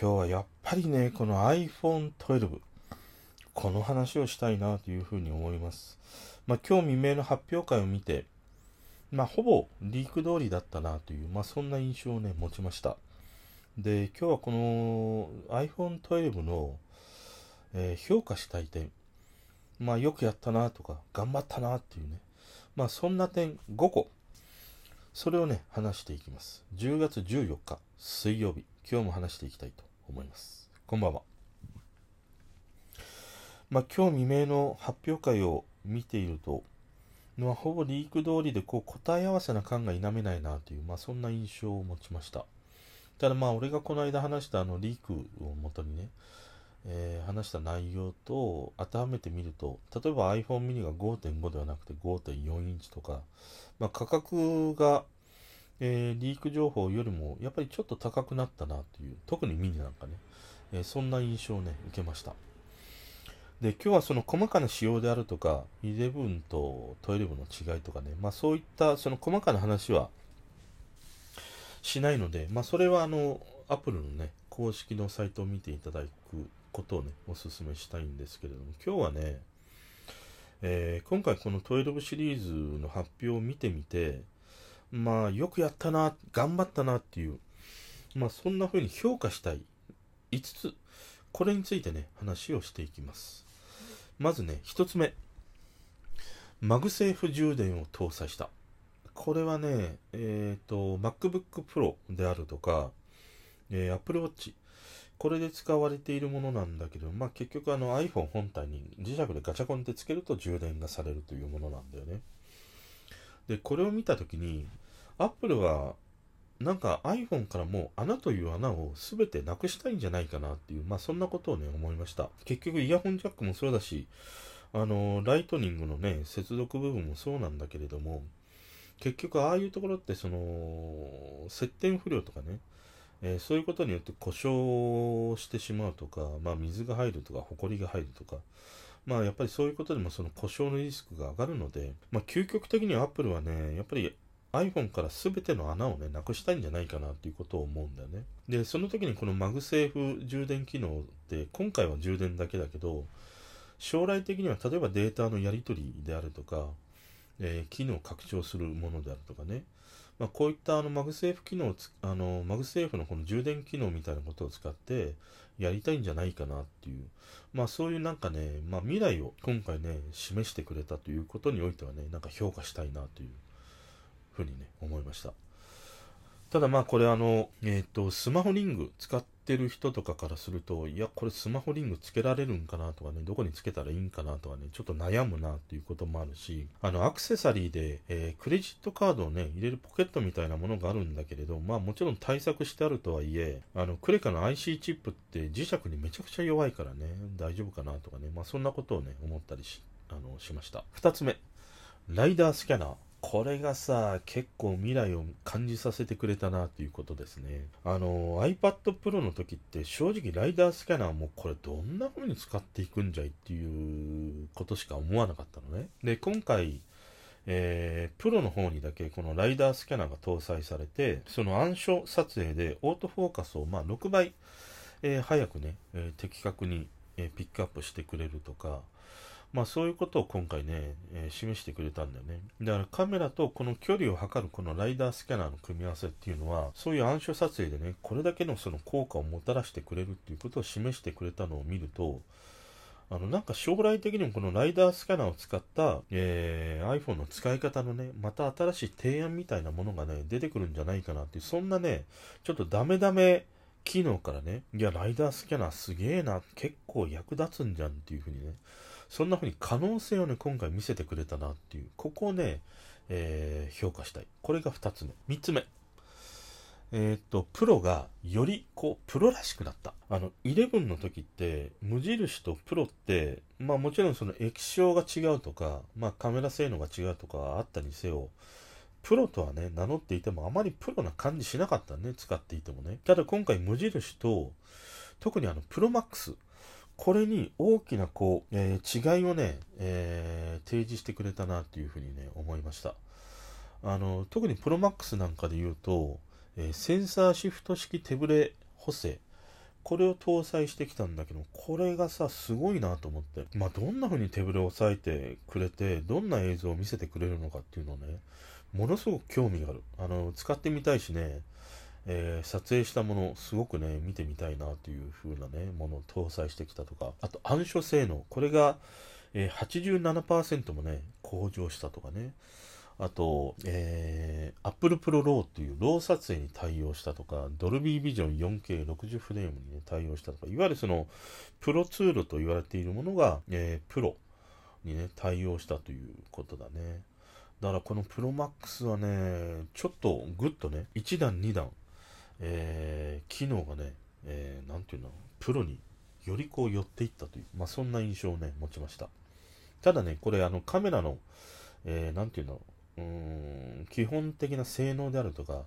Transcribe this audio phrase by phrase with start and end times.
[0.00, 2.60] 今日はやっぱりね、この iPhone12、
[3.52, 5.98] この話をしたいなというふうに思います。
[6.46, 8.24] まあ、今日未明の発表会を見て、
[9.10, 12.96] まあ、ほぼリーク通りだったなという、まあ、そんな印象をね、持ちました。
[13.76, 16.76] で、今日はこの iPhone12 の、
[17.74, 18.92] えー、評価したい点、
[19.80, 22.20] まあ、よくやったなとか、頑張ったなっていうね、
[22.76, 24.08] まあ、そんな点5個、
[25.12, 26.64] それをね、話していきます。
[26.76, 30.70] 10月14日、水曜日、今日も話していきたいと思います。
[30.86, 31.22] こんばんは。
[33.70, 36.62] まあ、今日未明の発表会を見ていると、
[37.36, 42.46] まあ、ほぼリーク通りでこう答え合わせな感が否めないなという、まあ、そんな印象を持ちました。
[43.18, 46.08] ただまあ俺がこの間話したあのリークをもとにね、
[46.86, 53.20] えー、話した内容と当てはめてみると、例えば iPhone mini が5.5ではなくて5.4インチとか、
[53.78, 55.04] まあ、価格が、
[55.80, 60.14] えー、リーク情報よりもやっぱりちょっと高くなったなという、特にミニなんかね、
[60.72, 62.34] えー、そんな印象をね、受けました。
[63.60, 70.10] で、今日はその細かな仕様であるとか、11と12の違いとかね、まあそういったその細かな話は
[71.82, 76.08] しないので、まあそれはあの、アップルのね、公式のサイトを見ていただく
[76.72, 79.40] ことをね、お勧めしたいんですけれども、今日はね、
[80.62, 84.22] えー、今回この12シリーズの発表を見てみて、
[84.90, 87.38] まあよくやったな、頑張ったなっていう、
[88.14, 89.60] まあそんな風に評価したい
[90.32, 90.74] 5つ、
[91.32, 93.46] これについてね、話をしていきます。
[94.18, 95.14] まずね、1つ目。
[96.60, 98.48] マグセーフ充電を搭載した。
[99.14, 102.90] これはね、えっ、ー、と、MacBook Pro であるとか、
[103.70, 104.54] えー、Apple Watch、
[105.18, 112.20] これで使われているものなんだけど、まあ結局あの iPhone 本体に磁石でガチャコンってつけると充電がされるというものなんだよね。
[113.48, 114.66] で、これを見たときに、
[115.18, 115.94] Apple は
[116.60, 122.30] なんか iPhone からもう穴という穴を全てなくしたいんじゃないかなっていう、まあそんなことをね、思いました。
[122.44, 124.06] 結局イヤホンジャックもそうだし、
[124.72, 128.22] あの、ライトニングのね、接続部分もそうなんだけれども、
[128.98, 132.58] 結局ああいうところってその、接点不良とかね、
[133.22, 138.36] えー、そういうことによって故障してしまうとか、まあ水が入るとか、埃が入るとか、
[139.08, 144.14] まあやっぱりそういうことでもその故障のリスクが上がるので、まあ究極的には Apple はね、やっぱり
[144.52, 148.24] iPhone から全ての穴をね、なくしたいんじゃないかなっていうことを思うんだよね。
[148.50, 153.06] で、その時にこのマグセーフ充電機能って、今回は充電だけだけど、
[153.78, 156.66] 将来的には例えばデータのやり取りであるとか、
[157.40, 159.62] えー、機能を拡張するものであるとかね、
[160.18, 165.14] まあ、こういったあのマグセーフ機能あの、マグセーフのこの充電機能みたいなことを使って
[165.58, 167.04] やりたいんじゃないかなっていう、
[167.52, 173.28] まあそういうなんかね、まあ未来を今回ね、示してくれたということにおいてはね、なんか評価したいなという
[174.32, 175.32] ふうにね、思いました。
[176.50, 197.06] ただまあこれあの、えっ、ー、と、スマホリング使っててる人とかからすると、いや、これスマホリングつけられるんかなとかね、どこにつけたらいいんかなとかね、ちょっと悩むなっていうこともあるし、あの、アクセサリーで、えー、クレジットカードをね、入れるポケットみたいなものがあるんだけれど、まあもちろん対策してあるとはいえ、あの、クレカの IC チップって磁石にめちゃくちゃ弱いからね、
[197.38, 200.84] 大丈夫かなとかね、まあそんなことをね、思ったりし、あの、しました。
[200.92, 201.38] 二つ目、
[202.08, 203.07] ライダースキャナー。
[203.20, 207.66] これがさ、結構未来を感じさせてくれたなっていうことですね。
[207.84, 215.88] あの、iPad Pro の時って正直ライダースキャナーもこれどんな風に使っていくんじゃいっていうことしか思わなかったのね。
[216.04, 216.80] で、今回、
[217.46, 224.32] えー、プロの方にだけこのライダースキャナーが搭載されて、その暗所撮影でオートフォーカスをまあ6倍、
[225.02, 226.86] えー、早くね、えー、的確に、
[227.16, 228.82] えピックアップしてくれるとか、
[229.52, 232.40] まあそういうことを今回ね、えー、示してくれたんだよね。
[232.60, 242.20] だからカメラとこの距離を測るこのライダースキャナーの組み合わせっていうのは、そういう暗所撮影でね、これだけのその効果をもたらしてくれるっていうことを示してくれたのを見ると、
[243.10, 252.04] あの、なんか将来的にもこのライダースキャナーを使った、えー、iPhone の使い方のね、また新しい提案みたいなものがね、出てくるんじゃないかなっていう、そんなね、
[252.44, 253.46] ちょっとダメダメ
[253.84, 258.52] 機能からね、いや、ライダースキャナーすげえな、結構役立つんじゃんっていうふうにね、
[259.08, 262.60] そんな風に可能性をね、今回見せてくれたなっていう、ここをね、
[263.08, 264.26] えー、評価したい。
[264.42, 265.34] これが2つ目。
[265.34, 265.66] 3つ目。
[266.90, 269.92] えー、っと、プロがよりこう、プロらしくなった。
[270.08, 278.28] あの、11の時って、無印とプロって、まあもちろんその液晶が違うとか、まあカメラ性能が違うとかあったにせよ、
[279.02, 282.98] プロとはね、名乗っていてもあまりプロな感じしなかったね、使っていてもね。
[283.04, 284.52] ただ今回無印と、
[285.20, 286.34] 特にあの、プロマックス、
[286.98, 292.94] これに大きなこう、えー、違いをね、えー、提示してくれたなっていうふうにね、思いました。
[293.84, 296.18] あの、特にプロマックスなんかで言うと、
[296.56, 299.20] えー、センサーシフト式手ブレ補正。
[299.84, 303.46] これを搭載してきたんだけど、これがさ、すごいなと思って。
[303.56, 308.18] まあ、どんな風に手ぶれを抑えてくれて、どんな映像を見せてくれるのかっていうのをね、
[308.72, 309.84] ものすごく興味がある。
[309.98, 311.42] あの、使ってみたいしね、
[312.10, 318.78] えー、撮影したもの、すごくね、見てみたいなという風なね、ものを搭載してきたとか、あと暗所性能、これが、
[319.34, 322.32] えー、87%もね、向上したとかね、
[322.98, 331.06] あと、えー、Apple Pro RAW っていうロー撮影に対応したとか、ドルビービジョン 4K60 フレームに、ね、対応したとか、いわゆるその、
[331.60, 334.16] プロツールと言われているものが、えー、プロ
[334.84, 337.02] にね、対応したということだね。
[337.60, 341.70] だからこのプロマックスはね、ちょっとグッとね、1段2段、
[342.40, 343.94] えー、機能がね、
[344.26, 345.80] えー、なんていうの、プロに
[346.24, 349.08] よりこう寄っていったという、まあそんな印象をね、持ちました。
[349.82, 351.18] ただね、これあのカメラの、
[351.84, 352.60] えー、なんていうの、
[352.98, 355.62] うん基本的な性能であるとか、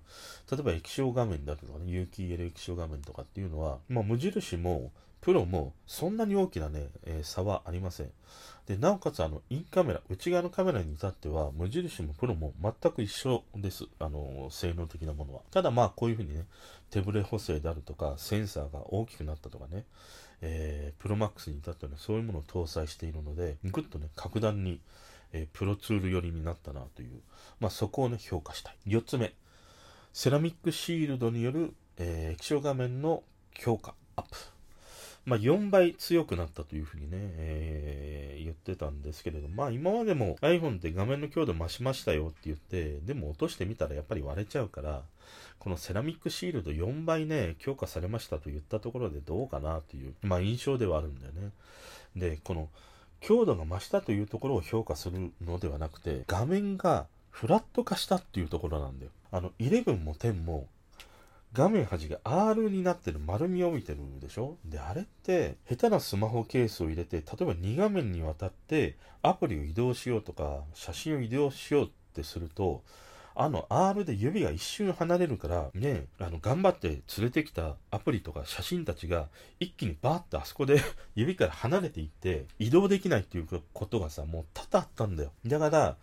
[0.52, 4.92] 例えば液晶画面だとかね、有機 EL 液晶画面とかっていうのは、まあ、無印も
[5.22, 8.12] プロもそんなに大きなね、えー、差はありません。
[8.66, 13.86] で、なおかつあの、インカメラ、内側のカメラに至っては、無印もプロも全く一緒です。
[14.00, 15.42] あの、性能的なものは。
[15.52, 16.46] ただまあ、こういうふうにね、
[16.90, 19.86] 手ブレ補正であるとか、センサーが大きくなったとかね、
[20.42, 24.82] えー、プロマックスに至ってはね、そういうものを搭載しているので、ぐっとね、格段に、
[25.34, 27.22] えー、プロツール寄りになったなという、
[27.60, 28.76] まあ、そこをね、評価したい。
[28.88, 29.34] 4つ目、
[30.14, 33.24] セラミックシールドによる、えー、液晶画面の
[33.54, 34.38] 強化、アップ。
[35.26, 45.04] まあ、4倍強くなったというふうにね、えー、言ってたんですけれど、まあ今までも iPhone って画面の強度増しましたよって言って、でも落としてみたらやっぱり割れちゃうから、
[45.60, 51.52] このセラミックシールド4倍ね、強化されましたと言ったところでどうかなという、まあ印象ではあるんだよね。
[52.16, 52.70] で、この
[53.20, 59.12] 強度が増したというところを評価するのではなくて、画面がフラット化したっていうところなんだよ。
[59.32, 60.68] あの、11も10も、
[61.54, 64.58] 画面端が R になってる丸みを帯びてるでしょ？
[64.64, 72.84] で、あれって、下手なスマホケースを入れて、例えば2画面にわたってアプリを移動しようとか、写真を移動しようってすると、
[73.34, 79.28] あの R で指が一瞬離れるから、ね、あの、頑張って連れてきたアプリとか写真たちが
[79.60, 80.82] 一気にバーってあそこで
[81.16, 85.32] 指から離れていって移動できないっていうことがさ、もう多々あったんだよ。
[85.46, 85.98] だから、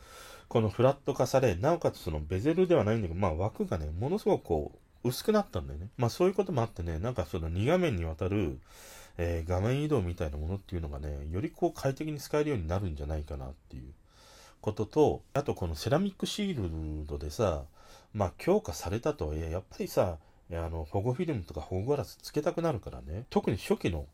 [0.48, 5.88] このフラット化され、なおかつそのベゼルではないんだけど、まあ枠がね、ものすごくこう、薄くなったんだよね。
[5.96, 8.58] まあそういうこともあってね、なんかその2画面にわたる、
[9.16, 13.92] えー、画面移動みたいなものっていうのがね、よりこう快適に使えるようになるんじゃないかなっていう。
[14.60, 17.64] ことと、あとこのセラミックシールドでさ、
[18.12, 20.18] まあ強化されたとはいえ、やっぱりさ、
[20.50, 24.06] あの保護フィルムとか保護ガラスつけたくなるからね、特に初期の、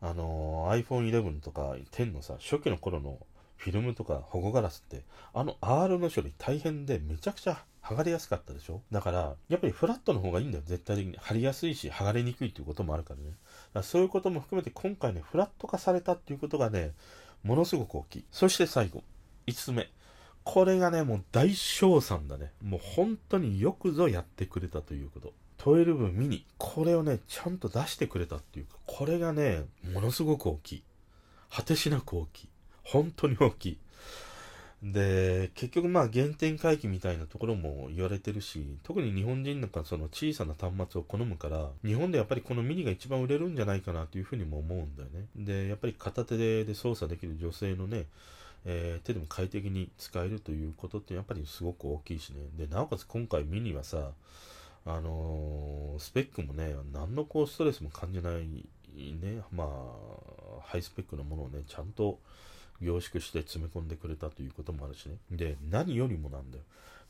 [0.00, 3.18] あの iPhone 11とか10のさ、初期の頃の
[3.56, 5.02] フィルムとか保護ガラスって、
[5.34, 7.62] あの R の処理大変でめちゃくちゃ
[7.92, 8.82] 剥がれやすかったでしょ？
[8.90, 11.16] だから、やっぱりフラットの方がいいんだよ、絶対的に。
[11.18, 13.26] 貼りやすいし、剥がれにくいっていうこともあるからね。
[13.26, 13.38] だか
[13.74, 16.92] らそういうことも含めて今回ね、フラット化されたっていうことがね、
[17.42, 18.24] ものすごく大きい。
[18.30, 19.02] そして最後、
[19.46, 19.90] 5つ目。
[20.44, 22.52] これがね、もう大賞賛だね。
[22.62, 25.32] もう本当によくぞやってくれたということ。
[25.58, 26.44] 12ミニ。
[26.58, 29.62] これをね、ちゃんと出してくれたっていうか、これがね、
[29.92, 30.82] ものすごく大きい。
[31.48, 32.48] 果てしなく大きい。
[32.82, 33.78] 本当に大きい。
[34.82, 45.26] で、結局まあ原点回帰みたいなところも言われてるし、特に日本人なんかその小さな端末を好むから、日本でやっぱりこのミニが一番売れるんじゃないかなというふうにも思うんだよね。
[45.36, 48.06] で、やっぱり片手で操作できる女性のね、
[48.64, 52.48] えー、手でも快適に使えるということってやっぱりすごく大きいしね。
[52.56, 54.10] で、なおかつ今回ミニはさ、
[54.84, 58.66] あのー、スペックもね、何のこうストレスも感じない
[58.96, 59.68] ね、まあ、
[60.64, 62.18] ハイスペックなものをね、ちゃんと
[62.80, 65.16] 凝縮して詰め込んでくれたということもあるしね。
[65.30, 66.64] で、何よりもなんだよ。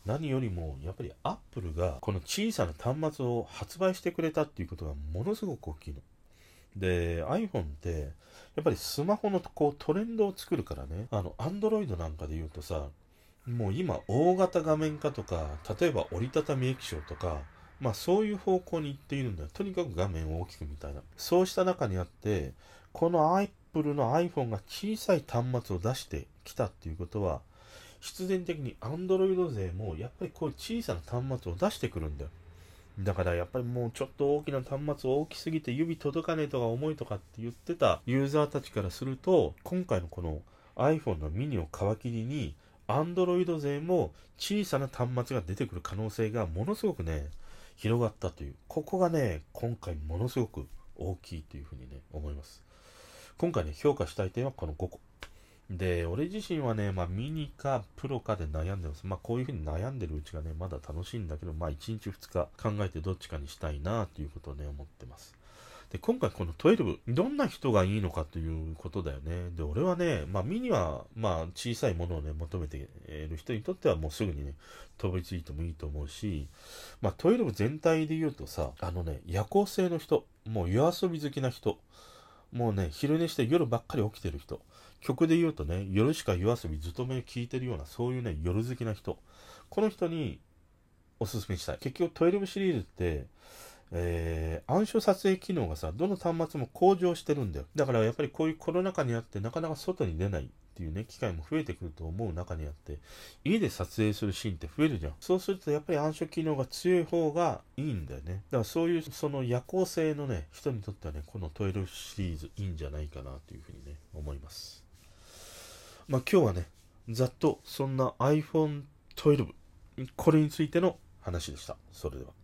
[0.05, 6.01] 何よりも、やっぱりアップルがこの小さな端末を発売してくれたっていうことがものすごく大きいの。
[6.77, 8.13] で、iPhone って、
[8.57, 12.89] やっぱりスマホのこうトレンドを作るからね、あの、Android なんかで言うとさ、
[13.47, 17.41] もう今、大型画面化とか、例えば折りたたみ液晶とか、
[17.81, 19.49] まあそういう方向に行っているんだよ。
[19.53, 21.03] とにかく画面を大きくみたいな。
[21.17, 22.53] そうした中にあって、
[22.93, 23.37] この
[23.75, 27.41] Apple の iPhone が小さい端末を出してきたっていうことは、
[28.01, 32.31] 必然的に Android 勢もやっぱりこういう小さな端末を出してくるんだよ。
[33.01, 40.43] だからやっぱりもうちょっと大きな端末大きすぎて指届かねえとか重いとかって言ってたユーザーたちからすると、今回のこの
[40.77, 42.55] iPhone のミニを皮切りに、
[42.89, 47.29] Android 勢も小さな端末が出てくる可能性がものすごくね、
[47.77, 48.55] 広がったという。
[48.69, 52.63] ここがね、今回ものすごく大きいというふうにね、思います。
[53.39, 55.01] 今回ね、評価したい点はこの5個。
[55.71, 59.07] で、俺自身はね、まあ、ミニかプロかで悩んでます。
[59.07, 65.35] まあ、こういうふうに悩んでるうちがね、まだ楽しいんだけど、まあ、1日2日考えてどっちかにしたいなということをね、思ってます。
[65.93, 69.51] で、今回この12、どんな人がいいのかということだよね。
[69.55, 74.55] で、俺はね、まあミニは、まあ小さいものをね、求めてる人にとってはもうすぐにね、
[74.97, 76.49] 飛びついてもいいと思うし、
[77.03, 81.79] まあ12全体で言うとさ、あのね、夜行性の人、もう夜遊び好きな人、
[82.53, 84.61] もうね、昼寝して夜ばっかり起きてる人、
[85.01, 89.19] 曲で言うとね、夜しか夜遊びずっと目聞いてるような、そういうね、夜好きな人、
[89.69, 90.39] この人に
[91.19, 91.79] おすすめしたい。
[91.79, 93.27] 結局12シリーズって、
[93.93, 97.67] えー、暗証撮影機能がさ、どの端末も向上してるんだよ。
[97.75, 102.99] だからやっぱりこういうコロナ禍にあってなかなか外に出ないっていうね、機会も増えてくると思う中にあって、
[103.45, 105.13] 家で撮影するシーンって増えるじゃん。
[105.21, 108.43] そうするとやっぱり暗証機能が強い方がいいんだよね。
[108.51, 114.83] だからそういうその夜行性のね、人にとってはね、この12シリーズいいんじゃないかなというふうにね、思います。
[116.09, 116.67] まあ今日はね、
[117.11, 118.83] ざっとそんな iPhone
[119.17, 119.53] 12、
[120.17, 121.77] これについての話でした。
[121.93, 122.42] それでは。